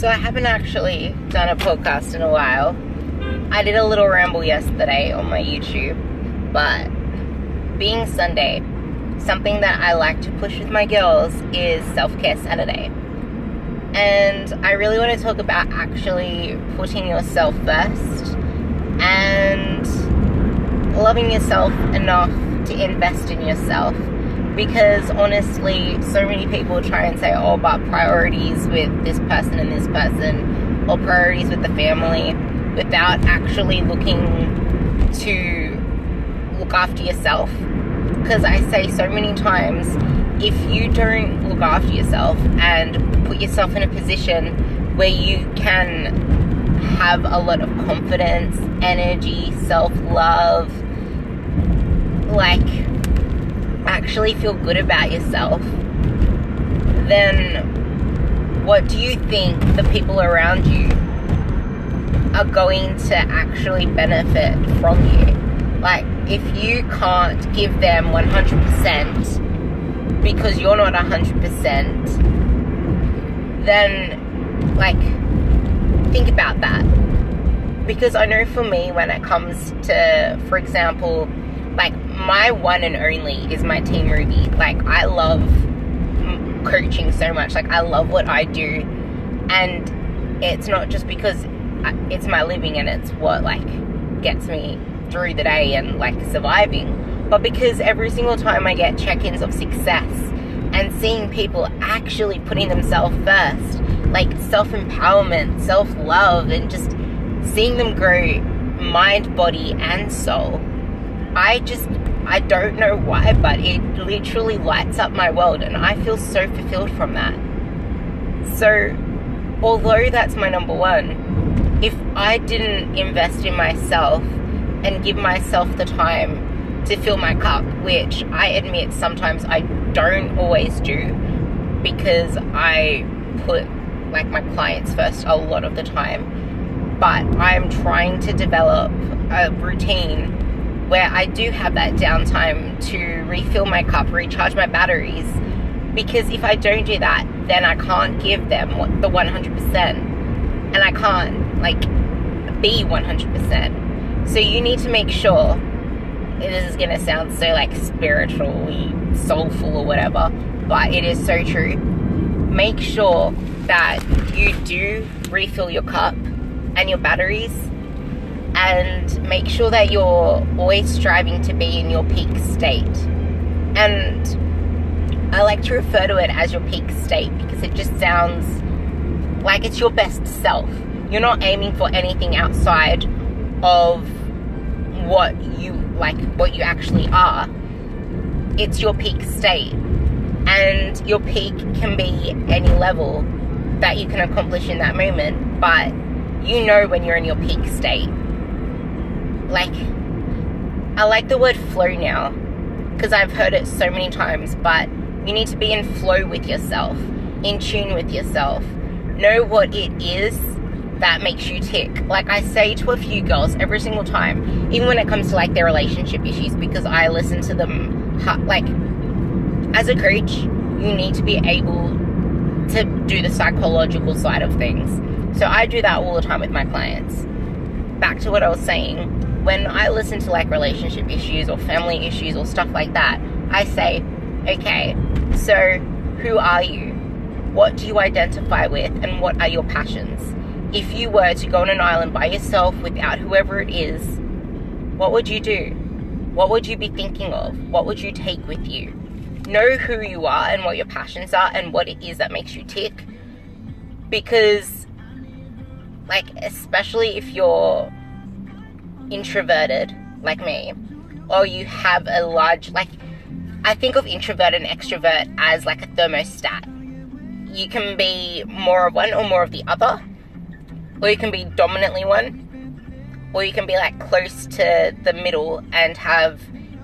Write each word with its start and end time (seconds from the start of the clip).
So 0.00 0.08
I 0.08 0.14
haven't 0.14 0.46
actually 0.46 1.14
done 1.28 1.50
a 1.50 1.56
podcast 1.56 2.14
in 2.14 2.22
a 2.22 2.30
while. 2.30 2.74
I 3.52 3.62
did 3.62 3.74
a 3.74 3.86
little 3.86 4.08
ramble 4.08 4.42
yesterday 4.42 5.12
on 5.12 5.28
my 5.28 5.42
YouTube, 5.42 5.94
but 6.54 6.88
being 7.78 8.06
Sunday, 8.06 8.60
something 9.18 9.60
that 9.60 9.78
I 9.78 9.92
like 9.92 10.22
to 10.22 10.30
push 10.38 10.58
with 10.58 10.70
my 10.70 10.86
girls 10.86 11.34
is 11.52 11.84
self 11.92 12.18
care 12.18 12.38
Saturday. 12.38 12.86
And 13.92 14.54
I 14.64 14.72
really 14.72 14.98
want 14.98 15.12
to 15.18 15.22
talk 15.22 15.36
about 15.36 15.68
actually 15.70 16.58
putting 16.76 17.06
yourself 17.06 17.54
first 17.66 18.36
and 19.02 19.86
loving 20.96 21.30
yourself 21.30 21.74
enough 21.94 22.30
to 22.68 22.82
invest 22.82 23.28
in 23.28 23.46
yourself 23.46 23.94
because 24.66 25.08
honestly, 25.12 26.00
so 26.02 26.26
many 26.26 26.46
people 26.46 26.82
try 26.82 27.06
and 27.06 27.18
say, 27.18 27.32
oh, 27.34 27.56
but 27.56 27.82
priorities 27.86 28.66
with 28.68 29.04
this 29.04 29.18
person 29.20 29.58
and 29.58 29.72
this 29.72 29.86
person, 29.86 30.86
or 30.88 30.98
priorities 30.98 31.48
with 31.48 31.62
the 31.62 31.70
family, 31.70 32.34
without 32.74 33.24
actually 33.24 33.80
looking 33.80 34.20
to 35.14 35.80
look 36.58 36.74
after 36.74 37.02
yourself. 37.02 37.50
Because 38.22 38.44
I 38.44 38.60
say 38.70 38.90
so 38.90 39.08
many 39.08 39.32
times, 39.32 39.86
if 40.44 40.54
you 40.70 40.92
don't 40.92 41.48
look 41.48 41.62
after 41.62 41.92
yourself 41.92 42.36
and 42.58 43.26
put 43.26 43.40
yourself 43.40 43.74
in 43.74 43.82
a 43.82 43.88
position 43.88 44.54
where 44.94 45.08
you 45.08 45.50
can 45.56 46.14
have 46.98 47.24
a 47.24 47.38
lot 47.38 47.62
of 47.62 47.70
confidence, 47.86 48.58
energy, 48.82 49.52
self 49.62 49.98
love, 50.02 50.70
like 52.26 52.79
actually 54.10 54.34
feel 54.34 54.54
good 54.54 54.76
about 54.76 55.12
yourself, 55.12 55.62
then 57.06 57.62
what 58.66 58.88
do 58.88 58.98
you 58.98 59.14
think 59.28 59.56
the 59.76 59.84
people 59.92 60.20
around 60.20 60.66
you 60.66 60.88
are 62.34 62.44
going 62.44 62.96
to 62.96 63.14
actually 63.14 63.86
benefit 63.86 64.56
from 64.80 64.98
you? 65.10 65.26
Like, 65.80 66.04
if 66.28 66.42
you 66.60 66.82
can't 66.88 67.40
give 67.54 67.80
them 67.80 68.06
100% 68.06 70.22
because 70.24 70.58
you're 70.58 70.74
not 70.74 70.92
100%, 70.92 73.64
then, 73.64 74.74
like, 74.74 74.98
think 76.12 76.28
about 76.28 76.60
that. 76.62 76.84
Because 77.86 78.16
I 78.16 78.26
know 78.26 78.44
for 78.44 78.64
me, 78.64 78.90
when 78.90 79.08
it 79.08 79.22
comes 79.22 79.70
to, 79.86 80.36
for 80.48 80.58
example, 80.58 81.28
like 81.76 81.94
my 81.94 82.50
one 82.50 82.84
and 82.84 82.96
only 82.96 83.52
is 83.52 83.62
my 83.62 83.80
team 83.80 84.10
Ruby. 84.10 84.50
Like 84.56 84.82
I 84.84 85.04
love 85.04 85.42
coaching 86.64 87.12
so 87.12 87.32
much. 87.32 87.54
Like 87.54 87.68
I 87.68 87.80
love 87.80 88.10
what 88.10 88.28
I 88.28 88.44
do, 88.44 88.82
and 89.50 90.42
it's 90.44 90.68
not 90.68 90.88
just 90.88 91.06
because 91.06 91.46
it's 92.10 92.26
my 92.26 92.42
living 92.42 92.78
and 92.78 92.88
it's 92.88 93.10
what 93.12 93.42
like 93.42 93.66
gets 94.22 94.46
me 94.46 94.78
through 95.10 95.34
the 95.34 95.44
day 95.44 95.74
and 95.74 95.98
like 95.98 96.14
surviving, 96.30 97.26
but 97.30 97.42
because 97.42 97.80
every 97.80 98.10
single 98.10 98.36
time 98.36 98.66
I 98.66 98.74
get 98.74 98.98
check-ins 98.98 99.42
of 99.42 99.52
success 99.52 100.10
and 100.72 100.92
seeing 101.00 101.30
people 101.30 101.68
actually 101.80 102.38
putting 102.40 102.68
themselves 102.68 103.16
first, 103.24 103.80
like 104.08 104.30
self-empowerment, 104.42 105.60
self-love, 105.60 106.50
and 106.50 106.70
just 106.70 106.92
seeing 107.52 107.76
them 107.76 107.94
grow 107.94 108.40
mind, 108.80 109.34
body, 109.34 109.72
and 109.80 110.12
soul 110.12 110.60
I 111.34 111.60
just, 111.60 111.88
I 112.26 112.40
don't 112.40 112.76
know 112.76 112.96
why, 112.96 113.32
but 113.32 113.60
it 113.60 113.82
literally 113.94 114.58
lights 114.58 114.98
up 114.98 115.12
my 115.12 115.30
world 115.30 115.62
and 115.62 115.76
I 115.76 115.94
feel 116.02 116.16
so 116.16 116.48
fulfilled 116.48 116.90
from 116.92 117.14
that. 117.14 117.34
So, 118.56 118.96
although 119.62 120.10
that's 120.10 120.34
my 120.34 120.48
number 120.48 120.74
one, 120.74 121.78
if 121.82 121.94
I 122.14 122.38
didn't 122.38 122.96
invest 122.98 123.44
in 123.44 123.54
myself 123.54 124.22
and 124.84 125.04
give 125.04 125.16
myself 125.16 125.74
the 125.76 125.84
time 125.84 126.84
to 126.86 126.96
fill 126.96 127.16
my 127.16 127.34
cup, 127.34 127.64
which 127.82 128.24
I 128.32 128.48
admit 128.48 128.92
sometimes 128.92 129.44
I 129.44 129.60
don't 129.92 130.38
always 130.38 130.80
do 130.80 131.14
because 131.82 132.36
I 132.52 133.06
put 133.44 133.66
like 134.10 134.26
my 134.26 134.42
clients 134.54 134.92
first 134.94 135.24
a 135.26 135.36
lot 135.36 135.64
of 135.64 135.76
the 135.76 135.84
time, 135.84 136.98
but 136.98 137.24
I'm 137.38 137.70
trying 137.70 138.20
to 138.20 138.32
develop 138.32 138.90
a 139.30 139.50
routine 139.52 140.36
where 140.90 141.08
I 141.08 141.26
do 141.26 141.52
have 141.52 141.74
that 141.74 141.94
downtime 141.94 142.84
to 142.88 143.22
refill 143.28 143.64
my 143.64 143.84
cup, 143.84 144.10
recharge 144.10 144.56
my 144.56 144.66
batteries. 144.66 145.24
Because 145.94 146.28
if 146.30 146.42
I 146.42 146.56
don't 146.56 146.84
do 146.84 146.98
that, 146.98 147.24
then 147.46 147.64
I 147.64 147.76
can't 147.76 148.20
give 148.20 148.48
them 148.48 149.00
the 149.00 149.08
100%. 149.08 149.74
And 149.76 150.76
I 150.76 150.90
can't, 150.90 151.62
like, 151.62 151.80
be 152.60 152.82
100%. 152.82 154.28
So 154.28 154.40
you 154.40 154.60
need 154.60 154.80
to 154.80 154.88
make 154.88 155.10
sure, 155.10 155.54
this 156.40 156.68
is 156.68 156.76
going 156.76 156.90
to 156.90 156.98
sound 156.98 157.34
so, 157.34 157.52
like, 157.52 157.72
spiritually 157.76 158.92
soulful 159.14 159.76
or 159.76 159.86
whatever, 159.86 160.30
but 160.66 160.92
it 160.92 161.04
is 161.04 161.24
so 161.24 161.44
true. 161.44 161.76
Make 161.76 162.80
sure 162.80 163.32
that 163.66 164.00
you 164.34 164.54
do 164.64 165.08
refill 165.30 165.70
your 165.70 165.84
cup 165.84 166.16
and 166.74 166.88
your 166.88 166.98
batteries 166.98 167.52
and 168.54 169.22
make 169.28 169.48
sure 169.48 169.70
that 169.70 169.90
you're 169.90 170.46
always 170.58 170.92
striving 170.92 171.40
to 171.42 171.54
be 171.54 171.78
in 171.78 171.90
your 171.90 172.04
peak 172.04 172.28
state. 172.38 172.96
And 173.76 175.34
I 175.34 175.42
like 175.42 175.62
to 175.62 175.74
refer 175.74 176.06
to 176.06 176.16
it 176.16 176.30
as 176.30 176.52
your 176.52 176.62
peak 176.62 176.90
state 177.04 177.36
because 177.38 177.62
it 177.62 177.74
just 177.74 177.96
sounds 177.98 178.44
like 179.42 179.64
it's 179.64 179.78
your 179.78 179.90
best 179.90 180.26
self. 180.26 180.68
You're 181.10 181.20
not 181.20 181.42
aiming 181.42 181.74
for 181.76 181.88
anything 181.94 182.36
outside 182.36 183.04
of 183.62 184.06
what 185.06 185.40
you 185.58 185.72
like, 185.98 186.18
what 186.34 186.54
you 186.54 186.62
actually 186.62 187.08
are. 187.08 187.48
It's 188.58 188.80
your 188.80 188.94
peak 188.94 189.22
state. 189.22 189.72
And 190.46 191.06
your 191.08 191.20
peak 191.20 191.56
can 191.74 191.96
be 191.96 192.30
any 192.52 192.70
level 192.70 193.24
that 193.80 193.98
you 193.98 194.08
can 194.08 194.20
accomplish 194.20 194.68
in 194.68 194.78
that 194.78 194.96
moment, 194.96 195.60
but 195.60 195.88
you 196.46 196.64
know 196.64 196.88
when 196.88 197.04
you're 197.04 197.16
in 197.16 197.24
your 197.24 197.36
peak 197.36 197.64
state 197.66 198.08
like 199.50 199.74
I 200.96 201.04
like 201.04 201.28
the 201.28 201.38
word 201.38 201.56
flow 201.56 201.88
now 201.88 202.30
because 202.94 203.12
I've 203.12 203.32
heard 203.32 203.54
it 203.54 203.66
so 203.66 203.90
many 203.90 204.10
times, 204.10 204.54
but 204.56 204.88
you 205.26 205.32
need 205.32 205.48
to 205.48 205.56
be 205.56 205.72
in 205.72 205.84
flow 205.94 206.26
with 206.26 206.46
yourself, 206.46 206.98
in 207.42 207.58
tune 207.58 207.94
with 207.94 208.10
yourself. 208.10 208.62
Know 209.16 209.42
what 209.44 209.74
it 209.74 209.90
is 210.02 210.38
that 210.98 211.22
makes 211.22 211.48
you 211.48 211.60
tick. 211.60 212.06
Like 212.06 212.28
I 212.28 212.42
say 212.42 212.74
to 212.74 212.90
a 212.90 212.96
few 212.96 213.22
girls 213.22 213.56
every 213.56 213.80
single 213.80 214.04
time, 214.04 214.70
even 214.72 214.86
when 214.88 214.98
it 214.98 215.08
comes 215.08 215.30
to 215.30 215.36
like 215.36 215.54
their 215.54 215.64
relationship 215.64 216.24
issues, 216.26 216.54
because 216.54 216.84
I 216.84 217.08
listen 217.08 217.40
to 217.42 217.54
them. 217.54 217.98
Like, 218.46 218.66
as 219.74 219.88
a 219.88 219.94
coach, 219.94 220.32
you 220.32 220.94
need 220.94 221.14
to 221.14 221.22
be 221.22 221.36
able 221.36 221.88
to 222.68 222.84
do 223.06 223.22
the 223.22 223.30
psychological 223.30 224.14
side 224.14 224.42
of 224.42 224.54
things. 224.56 225.38
So 225.38 225.46
I 225.46 225.64
do 225.64 225.80
that 225.80 226.00
all 226.00 226.14
the 226.14 226.20
time 226.20 226.40
with 226.40 226.50
my 226.50 226.66
clients. 226.66 227.14
Back 227.98 228.20
to 228.20 228.30
what 228.30 228.42
I 228.42 228.50
was 228.50 228.60
saying 228.60 229.29
when 229.42 229.66
I 229.66 229.88
listen 229.88 230.18
to 230.20 230.30
like 230.30 230.50
relationship 230.50 231.08
issues 231.08 231.48
or 231.48 231.56
family 231.58 232.06
issues 232.06 232.36
or 232.36 232.44
stuff 232.44 232.68
like 232.72 232.92
that, 232.92 233.20
I 233.50 233.64
say, 233.64 234.02
okay, 234.46 234.96
so 235.34 235.78
who 236.22 236.38
are 236.38 236.62
you? 236.62 236.92
What 237.52 237.76
do 237.76 237.86
you 237.86 237.98
identify 237.98 238.66
with? 238.66 238.92
And 239.02 239.20
what 239.20 239.40
are 239.40 239.48
your 239.48 239.64
passions? 239.64 240.34
If 240.74 240.92
you 240.92 241.10
were 241.10 241.34
to 241.34 241.46
go 241.46 241.62
on 241.62 241.70
an 241.70 241.80
island 241.80 242.12
by 242.12 242.26
yourself 242.26 242.76
without 242.76 243.18
whoever 243.18 243.60
it 243.60 243.70
is, 243.70 244.02
what 244.96 245.12
would 245.12 245.28
you 245.28 245.40
do? 245.40 245.74
What 246.34 246.50
would 246.50 246.66
you 246.66 246.76
be 246.76 246.88
thinking 246.88 247.32
of? 247.32 247.58
What 247.70 247.86
would 247.86 248.00
you 248.00 248.12
take 248.12 248.46
with 248.46 248.68
you? 248.68 248.94
Know 249.48 249.76
who 249.78 250.00
you 250.00 250.26
are 250.26 250.48
and 250.48 250.64
what 250.64 250.76
your 250.76 250.86
passions 250.86 251.34
are 251.34 251.50
and 251.52 251.72
what 251.72 251.88
it 251.88 252.00
is 252.04 252.18
that 252.18 252.30
makes 252.30 252.54
you 252.54 252.62
tick. 252.62 253.04
Because, 254.10 254.86
like, 256.08 256.26
especially 256.36 257.16
if 257.16 257.30
you're 257.30 257.92
introverted 259.10 259.94
like 260.22 260.44
me, 260.44 260.72
or 261.28 261.46
you 261.46 261.64
have 261.66 262.06
a 262.08 262.22
large, 262.26 262.70
like, 262.70 262.88
I 263.64 263.74
think 263.74 263.96
of 263.96 264.06
introvert 264.06 264.54
and 264.54 264.64
extrovert 264.64 265.32
as 265.38 265.66
like 265.66 265.82
a 265.82 265.86
thermostat. 265.88 266.66
You 267.54 267.68
can 267.68 267.96
be 267.96 268.44
more 268.46 268.86
of 268.86 268.94
one 268.94 269.12
or 269.12 269.28
more 269.28 269.42
of 269.42 269.50
the 269.50 269.64
other, 269.66 270.02
or 271.02 271.10
you 271.10 271.16
can 271.16 271.30
be 271.30 271.44
dominantly 271.44 272.04
one, 272.04 273.30
or 273.32 273.44
you 273.44 273.52
can 273.52 273.66
be 273.66 273.74
like 273.74 273.98
close 273.98 274.46
to 274.46 274.94
the 275.02 275.12
middle 275.12 275.62
and 275.72 275.96
have 275.96 276.40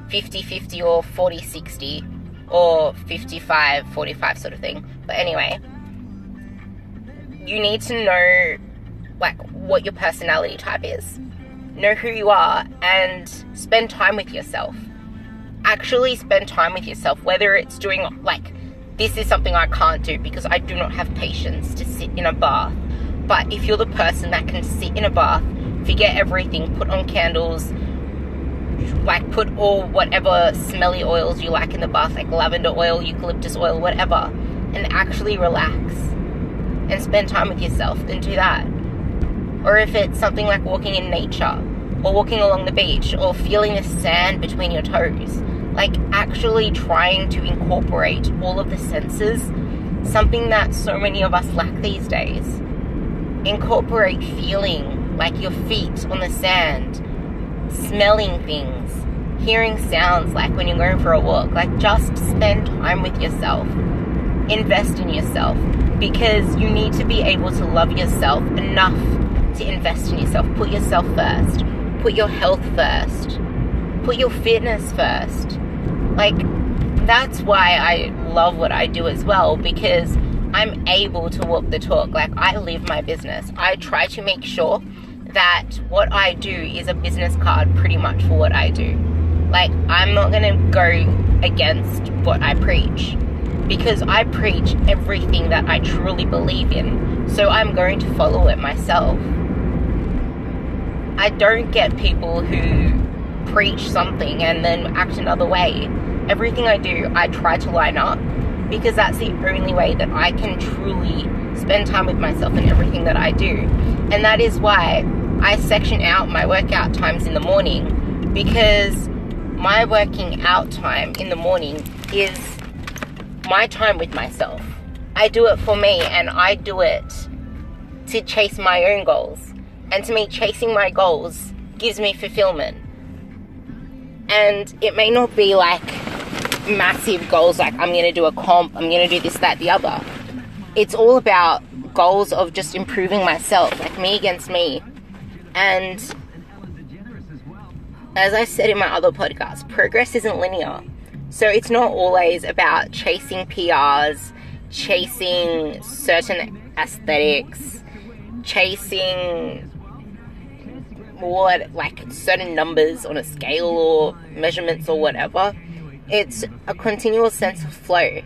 50 0.08 0.43
50 0.43 0.82
or 0.82 1.02
40 1.02 1.38
60 1.43 2.05
or 2.49 2.94
55 2.94 3.87
45 3.88 4.38
sort 4.38 4.55
of 4.55 4.61
thing. 4.61 4.84
But 5.06 5.17
anyway, 5.17 5.58
you 7.31 7.61
need 7.61 7.81
to 7.82 8.05
know 8.05 8.56
like 9.20 9.40
what 9.50 9.84
your 9.84 9.94
personality 9.94 10.56
type 10.56 10.82
is 10.84 11.19
know 11.76 11.94
who 11.94 12.08
you 12.08 12.31
are, 12.31 12.67
and 12.82 13.28
spend 13.55 13.90
time 13.90 14.17
with 14.17 14.31
yourself. 14.31 14.76
Actually, 15.64 16.17
spend 16.17 16.49
time 16.49 16.75
with 16.75 16.87
yourself, 16.87 17.23
whether 17.25 17.55
it's 17.55 17.78
doing 17.78 18.06
like 18.23 18.52
this 18.96 19.17
is 19.17 19.26
something 19.26 19.55
I 19.55 19.67
can't 19.67 20.02
do 20.02 20.19
because 20.19 20.46
I 20.46 20.58
do 20.58 20.75
not 20.75 20.93
have 20.93 21.14
patience 21.14 21.75
to 21.75 21.84
sit 21.84 22.11
in 22.17 22.25
a 22.25 22.32
bath 22.32 22.73
But 23.26 23.52
if 23.52 23.64
you're 23.64 23.76
the 23.76 23.87
person 23.87 24.31
that 24.31 24.46
can 24.46 24.62
sit 24.62 24.96
in 24.96 25.05
a 25.05 25.11
bath, 25.11 25.43
forget 25.84 26.17
everything, 26.17 26.75
put 26.76 26.88
on 26.88 27.06
candles, 27.08 27.73
like 29.05 29.29
put 29.32 29.56
all 29.58 29.82
whatever 29.88 30.52
smelly 30.55 31.02
oils 31.02 31.43
you 31.43 31.50
like 31.50 31.75
in 31.75 31.81
the 31.81 31.88
bath, 31.88 32.14
like 32.14 32.31
lavender 32.31 32.72
oil, 32.76 33.02
eucalyptus 33.02 33.56
oil, 33.56 33.81
whatever, 33.81 34.31
and 34.75 34.93
actually 34.93 35.37
relax 35.37 35.75
and 36.88 37.02
spend 37.02 37.29
time 37.29 37.49
with 37.49 37.61
yourself, 37.61 37.99
then 38.06 38.20
do 38.20 38.34
that. 38.37 38.64
Or 39.67 39.77
if 39.77 39.97
it's 39.97 40.21
something 40.21 40.47
like 40.47 40.65
walking 40.65 40.95
in 40.95 41.11
nature, 41.11 41.61
or 42.05 42.13
walking 42.13 42.39
along 42.39 42.67
the 42.67 42.73
beach, 42.73 43.17
or 43.19 43.35
feeling 43.35 43.75
the 43.75 43.83
sand 43.83 44.41
between 44.41 44.71
your 44.71 44.83
toes, 44.83 45.39
like 45.73 45.97
actually 46.13 46.71
trying 46.71 47.29
to 47.31 47.43
incorporate 47.43 48.31
all 48.41 48.61
of 48.61 48.71
the 48.71 48.79
senses, 48.79 49.43
something 50.09 50.51
that 50.51 50.73
so 50.73 50.97
many 50.97 51.25
of 51.25 51.35
us 51.35 51.53
lack 51.55 51.75
these 51.83 52.07
days. 52.07 52.47
Incorporate 53.45 54.21
feeling 54.21 55.17
like 55.17 55.37
your 55.41 55.51
feet 55.51 56.07
on 56.07 56.21
the 56.21 56.31
sand, 56.31 57.03
smelling 57.89 58.41
things, 58.45 59.45
hearing 59.45 59.79
sounds 59.91 60.33
like 60.33 60.55
when 60.57 60.69
you're 60.69 60.77
going 60.77 61.01
for 61.01 61.13
a 61.13 61.21
walk. 61.21 61.51
Like 61.51 61.77
just 61.79 62.17
spend 62.19 62.67
time 62.67 63.03
with 63.03 63.21
yourself. 63.21 63.67
Invest 64.49 65.01
in 65.01 65.09
yourself 65.09 65.59
because 65.99 66.55
you 66.55 66.71
need 66.71 66.93
to 66.93 67.05
be 67.05 67.21
able 67.23 67.51
to 67.51 67.65
love 67.65 67.91
yourself 67.99 68.45
enough 68.53 68.95
to 69.56 69.73
invest 69.73 70.12
in 70.12 70.19
yourself. 70.19 70.47
Put 70.56 70.70
yourself 70.70 71.06
first. 71.14 71.64
Put 72.00 72.14
your 72.14 72.29
health 72.29 72.64
first. 72.75 73.38
Put 74.05 74.17
your 74.17 74.31
fitness 74.31 74.93
first. 74.93 75.58
Like 76.17 76.37
that's 77.06 77.41
why 77.43 77.76
I 77.76 78.11
love 78.29 78.56
what 78.56 78.73
I 78.73 78.87
do 78.87 79.06
as 79.08 79.25
well 79.25 79.56
because 79.56 80.17
I'm 80.53 80.87
able 80.88 81.31
to 81.31 81.47
walk 81.47 81.70
the 81.70 81.79
talk. 81.79 82.11
Like 82.11 82.31
I 82.37 82.58
live 82.58 82.88
my 82.88 83.00
business. 83.03 83.53
I 83.56 83.76
try 83.76 84.06
to 84.08 84.23
make 84.23 84.44
sure 84.44 84.82
that 85.37 85.79
what 85.91 86.12
I 86.12 86.32
do 86.32 86.50
is 86.50 86.88
a 86.88 86.94
business 86.94 87.37
card 87.37 87.75
pretty 87.76 87.99
much 87.99 88.23
for 88.23 88.38
what 88.38 88.53
I 88.53 88.70
do. 88.70 88.97
Like, 89.50 89.70
I'm 89.88 90.14
not 90.14 90.32
gonna 90.32 90.56
go 90.70 91.41
against 91.43 92.11
what 92.25 92.43
I 92.43 92.55
preach 92.55 93.17
because 93.69 94.03
I 94.03 94.25
preach 94.25 94.75
everything 94.88 95.50
that 95.50 95.69
I 95.69 95.81
truly 95.81 96.25
believe 96.25 96.73
in. 96.73 97.29
So 97.29 97.49
I'm 97.49 97.75
going 97.75 97.99
to 98.00 98.14
follow 98.14 98.49
it 98.49 98.58
myself. 98.58 99.19
I 101.19 101.31
don't 101.31 101.71
get 101.71 101.97
people 101.97 102.43
who 102.43 103.53
preach 103.53 103.89
something 103.89 104.43
and 104.43 104.65
then 104.65 104.97
act 104.97 105.17
another 105.19 105.47
way. 105.47 105.89
Everything 106.29 106.67
I 106.67 106.77
do, 106.77 107.11
I 107.15 107.29
try 107.29 107.57
to 107.59 107.71
line 107.71 107.97
up 107.97 108.19
because 108.69 108.97
that's 108.97 109.19
the 109.19 109.31
only 109.49 109.73
way 109.73 109.95
that 109.95 110.11
I 110.11 110.33
can 110.33 110.59
truly 110.59 111.23
spend 111.59 111.87
time 111.87 112.07
with 112.07 112.19
myself 112.19 112.55
in 112.55 112.69
everything 112.69 113.05
that 113.05 113.17
I 113.17 113.33
do. 113.33 113.61
And 114.13 114.25
that 114.25 114.41
is 114.41 114.61
why 114.61 115.05
I 115.41 115.57
section 115.57 116.03
out 116.03 116.29
my 116.29 116.47
workout 116.47 116.93
times 116.93 117.27
in 117.27 117.35
the 117.35 117.41
morning 117.41 118.33
because 118.33 119.09
my 119.57 119.85
working 119.85 120.43
out 120.43 120.71
time 120.71 121.13
in 121.19 121.31
the 121.31 121.37
morning 121.37 121.83
is 122.13 122.39
my 123.49 123.67
time 123.69 123.97
with 123.99 124.13
myself. 124.15 124.63
I 125.15 125.29
do 125.29 125.47
it 125.47 125.59
for 125.61 125.77
me 125.77 126.01
and 126.01 126.29
I 126.29 126.57
do 126.57 126.81
it 126.83 127.29
to 128.09 128.21
chase 128.21 128.59
my 128.59 128.85
own 128.85 129.05
goals. 129.05 129.45
And 129.93 130.05
to 130.05 130.12
me, 130.12 130.27
chasing 130.27 130.75
my 130.75 130.91
goals 130.91 131.53
gives 131.79 132.00
me 132.00 132.12
fulfillment. 132.12 132.77
And 134.29 134.75
it 134.81 134.97
may 134.97 135.11
not 135.11 135.35
be 135.37 135.55
like 135.55 135.83
massive 136.69 137.29
goals 137.29 137.59
like 137.59 137.75
I'm 137.75 137.91
going 137.91 138.05
to 138.05 138.12
do 138.12 138.25
a 138.25 138.33
comp, 138.33 138.75
I'm 138.75 138.88
going 138.91 139.09
to 139.09 139.15
do 139.15 139.21
this, 139.21 139.38
that, 139.38 139.59
the 139.59 139.71
other. 139.71 140.05
It's 140.75 140.94
all 140.94 141.17
about 141.17 141.62
goals 141.94 142.33
of 142.33 142.53
just 142.53 142.75
improving 142.75 143.25
myself, 143.25 143.79
like 143.81 143.99
me 143.99 144.17
against 144.17 144.50
me. 144.50 144.83
And 145.55 145.99
as 148.17 148.35
I 148.35 148.44
said 148.44 148.71
in 148.71 148.79
my 148.79 148.89
other 148.89 149.12
podcast, 149.12 149.69
progress 149.69 150.15
isn't 150.15 150.39
linear. 150.39 150.82
So 151.31 151.49
it's 151.49 151.71
not 151.71 151.91
always 151.91 152.44
about 152.44 152.91
chasing 152.93 153.47
PRs, 153.47 154.32
chasing 154.71 155.82
certain 155.82 156.73
aesthetics, 156.77 157.82
chasing 158.43 159.71
what 161.21 161.73
like 161.73 162.01
certain 162.11 162.55
numbers 162.55 163.05
on 163.07 163.17
a 163.17 163.25
scale 163.25 163.67
or 163.67 164.19
measurements 164.31 164.89
or 164.89 165.01
whatever. 165.01 165.53
It's 166.09 166.45
a 166.67 166.75
continual 166.75 167.31
sense 167.31 167.65
of 167.65 167.73
flow. 167.73 168.23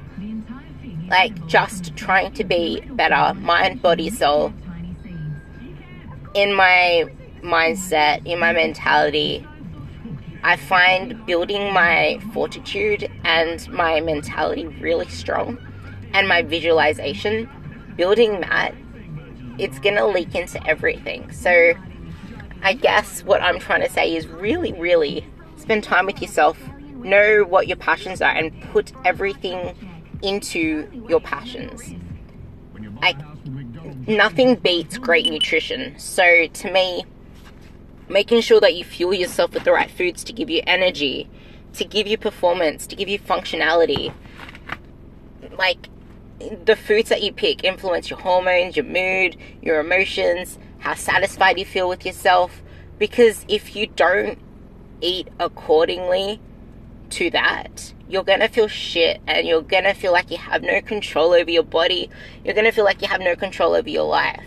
Like 1.08 1.46
just 1.46 1.96
trying 1.96 2.32
to 2.34 2.44
be 2.44 2.80
better, 2.90 3.34
mind, 3.40 3.82
body, 3.82 4.10
soul. 4.10 4.52
In 6.34 6.54
my 6.54 7.06
mindset, 7.42 8.24
in 8.26 8.38
my 8.38 8.52
mentality, 8.52 9.46
I 10.42 10.56
find 10.56 11.24
building 11.26 11.72
my 11.72 12.20
fortitude 12.32 13.10
and 13.24 13.68
my 13.70 14.00
mentality 14.00 14.66
really 14.66 15.08
strong 15.08 15.58
and 16.12 16.28
my 16.28 16.42
visualization, 16.42 17.48
building 17.96 18.40
that, 18.40 18.74
it's 19.58 19.78
gonna 19.78 20.06
leak 20.06 20.34
into 20.34 20.64
everything. 20.66 21.30
So, 21.32 21.74
I 22.62 22.74
guess 22.74 23.22
what 23.24 23.42
I'm 23.42 23.58
trying 23.58 23.82
to 23.82 23.90
say 23.90 24.14
is 24.14 24.26
really, 24.26 24.72
really 24.72 25.26
spend 25.56 25.84
time 25.84 26.06
with 26.06 26.20
yourself, 26.20 26.58
know 26.94 27.44
what 27.44 27.68
your 27.68 27.76
passions 27.76 28.20
are, 28.20 28.30
and 28.30 28.52
put 28.70 28.92
everything 29.04 29.74
into 30.22 30.88
your 31.08 31.20
passions. 31.20 31.94
Like, 33.00 33.16
nothing 34.06 34.56
beats 34.56 34.98
great 34.98 35.30
nutrition. 35.30 35.98
So, 35.98 36.46
to 36.46 36.70
me, 36.70 37.04
making 38.08 38.42
sure 38.42 38.60
that 38.60 38.74
you 38.74 38.84
fuel 38.84 39.14
yourself 39.14 39.54
with 39.54 39.64
the 39.64 39.72
right 39.72 39.90
foods 39.90 40.24
to 40.24 40.32
give 40.32 40.50
you 40.50 40.62
energy, 40.66 41.28
to 41.74 41.84
give 41.84 42.06
you 42.06 42.18
performance, 42.18 42.86
to 42.88 42.96
give 42.96 43.08
you 43.08 43.18
functionality. 43.18 44.12
Like 45.56 45.88
the 46.64 46.76
foods 46.76 47.08
that 47.10 47.22
you 47.22 47.32
pick 47.32 47.64
influence 47.64 48.10
your 48.10 48.18
hormones, 48.18 48.76
your 48.76 48.86
mood, 48.86 49.36
your 49.62 49.80
emotions, 49.80 50.58
how 50.80 50.94
satisfied 50.94 51.58
you 51.58 51.64
feel 51.64 51.88
with 51.88 52.04
yourself. 52.04 52.62
Because 52.98 53.44
if 53.48 53.74
you 53.74 53.86
don't 53.86 54.38
eat 55.00 55.28
accordingly 55.38 56.40
to 57.10 57.30
that, 57.30 57.94
you're 58.08 58.24
gonna 58.24 58.48
feel 58.48 58.68
shit 58.68 59.20
and 59.26 59.46
you're 59.46 59.62
gonna 59.62 59.94
feel 59.94 60.12
like 60.12 60.30
you 60.30 60.36
have 60.36 60.62
no 60.62 60.80
control 60.80 61.32
over 61.32 61.50
your 61.50 61.62
body. 61.62 62.10
You're 62.44 62.54
gonna 62.54 62.72
feel 62.72 62.84
like 62.84 63.00
you 63.00 63.08
have 63.08 63.20
no 63.20 63.36
control 63.36 63.74
over 63.74 63.88
your 63.88 64.04
life 64.04 64.44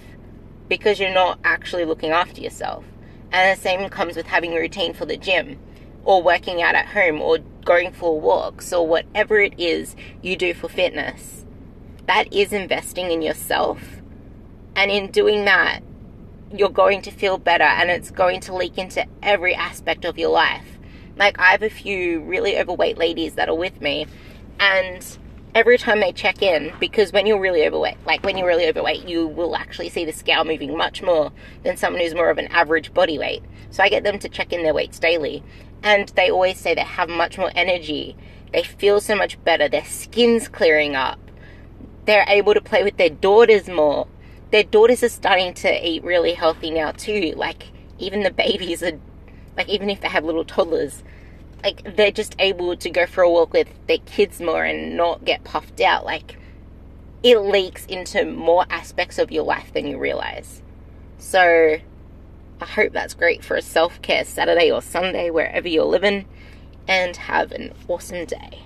because 0.68 1.00
you're 1.00 1.14
not 1.14 1.40
actually 1.44 1.86
looking 1.86 2.12
after 2.12 2.42
yourself. 2.42 2.84
And 3.32 3.58
the 3.58 3.62
same 3.62 3.90
comes 3.90 4.16
with 4.16 4.28
having 4.28 4.54
a 4.54 4.60
routine 4.60 4.94
for 4.94 5.06
the 5.06 5.18
gym 5.18 5.60
or 6.04 6.22
working 6.22 6.62
out 6.62 6.76
at 6.76 6.88
home 6.88 7.22
or 7.22 7.40
going 7.66 7.92
for 7.92 8.20
walks 8.20 8.74
or 8.74 8.86
whatever 8.86 9.40
it 9.40 9.54
is 9.58 9.96
you 10.22 10.36
do 10.36 10.54
for 10.54 10.68
fitness. 10.68 11.46
That 12.08 12.32
is 12.34 12.52
investing 12.52 13.12
in 13.12 13.22
yourself. 13.22 14.02
And 14.76 14.92
in 14.92 15.12
doing 15.12 15.46
that, 15.46 15.82
you're 16.54 16.70
going 16.70 17.02
to 17.02 17.12
feel 17.12 17.38
better 17.38 17.64
and 17.64 17.90
it's 17.90 18.12
going 18.12 18.40
to 18.42 18.56
leak 18.56 18.78
into 18.78 19.06
every 19.24 19.56
aspect 19.56 20.06
of 20.06 20.18
your 20.18 20.30
life. 20.30 20.78
Like, 21.18 21.40
I 21.40 21.52
have 21.52 21.64
a 21.64 21.70
few 21.70 22.22
really 22.22 22.58
overweight 22.58 22.98
ladies 22.98 23.34
that 23.36 23.50
are 23.50 23.56
with 23.56 23.82
me, 23.82 24.08
and 24.60 25.18
every 25.56 25.78
time 25.78 26.00
they 26.00 26.12
check 26.12 26.42
in, 26.42 26.74
because 26.80 27.12
when 27.12 27.28
you're 27.28 27.40
really 27.40 27.66
overweight, 27.66 27.98
like 28.06 28.24
when 28.24 28.38
you're 28.38 28.48
really 28.48 28.68
overweight, 28.68 29.08
you 29.08 29.28
will 29.28 29.56
actually 29.56 29.90
see 29.90 30.06
the 30.06 30.12
scale 30.12 30.44
moving 30.44 30.76
much 30.76 31.02
more 31.04 31.32
than 31.64 31.78
someone 31.78 32.02
who's 32.02 32.16
more 32.16 32.30
of 32.30 32.38
an 32.38 32.48
average 32.48 32.94
body 32.94 33.20
weight. 33.20 33.44
So 33.70 33.84
I 33.84 33.90
get 33.90 34.04
them 34.04 34.20
to 34.20 34.30
check 34.30 34.54
in 34.54 34.64
their 34.64 34.74
weights 34.74 35.00
daily, 35.00 35.44
and 35.84 36.10
they 36.10 36.32
always 36.32 36.60
say 36.60 36.74
they 36.74 36.82
have 36.82 37.10
much 37.10 37.38
more 37.38 37.52
energy. 37.56 38.16
They 38.52 38.64
feel 38.64 39.02
so 39.02 39.16
much 39.16 39.44
better. 39.44 39.68
Their 39.68 39.86
skin's 39.86 40.48
clearing 40.48 40.96
up. 40.96 41.20
They're 42.06 42.26
able 42.28 42.54
to 42.54 42.62
play 42.62 42.84
with 42.84 42.98
their 42.98 43.10
daughters 43.10 43.68
more. 43.68 44.08
Their 44.54 44.64
daughters 44.64 45.04
are 45.04 45.10
starting 45.10 45.54
to 45.56 45.88
eat 45.88 46.04
really 46.04 46.34
healthy 46.34 46.70
now 46.70 46.92
too. 46.92 47.34
Like 47.36 47.72
even 47.98 48.22
the 48.22 48.32
babies 48.32 48.84
are, 48.84 49.00
like 49.58 49.68
even 49.68 49.90
if 49.90 50.00
they 50.00 50.08
have 50.08 50.24
little 50.24 50.46
toddlers, 50.46 51.04
like 51.64 51.96
they're 51.96 52.12
just 52.12 52.36
able 52.40 52.76
to 52.76 52.90
go 52.90 53.06
for 53.06 53.24
a 53.24 53.30
walk 53.30 53.54
with 53.54 53.68
their 53.88 54.00
kids 54.00 54.40
more 54.42 54.64
and 54.64 54.98
not 54.98 55.24
get 55.26 55.44
puffed 55.44 55.80
out 55.82 56.06
like 56.06 56.38
it 57.24 57.40
leaks 57.40 57.86
into 57.86 58.26
more 58.26 58.66
aspects 58.70 59.18
of 59.18 59.32
your 59.32 59.44
life 59.44 59.72
than 59.74 59.88
you 59.88 59.98
realize 59.98 60.62
so 61.18 61.78
i 62.62 62.66
hope 62.66 62.92
that's 62.92 63.14
great 63.14 63.44
for 63.44 63.56
a 63.56 63.62
self-care 63.62 64.26
saturday 64.26 64.70
or 64.70 64.82
sunday 64.82 65.30
wherever 65.30 65.68
you're 65.68 65.86
living 65.86 66.26
and 66.88 67.16
have 67.16 67.52
an 67.54 67.74
awesome 67.88 68.26
day 68.26 68.60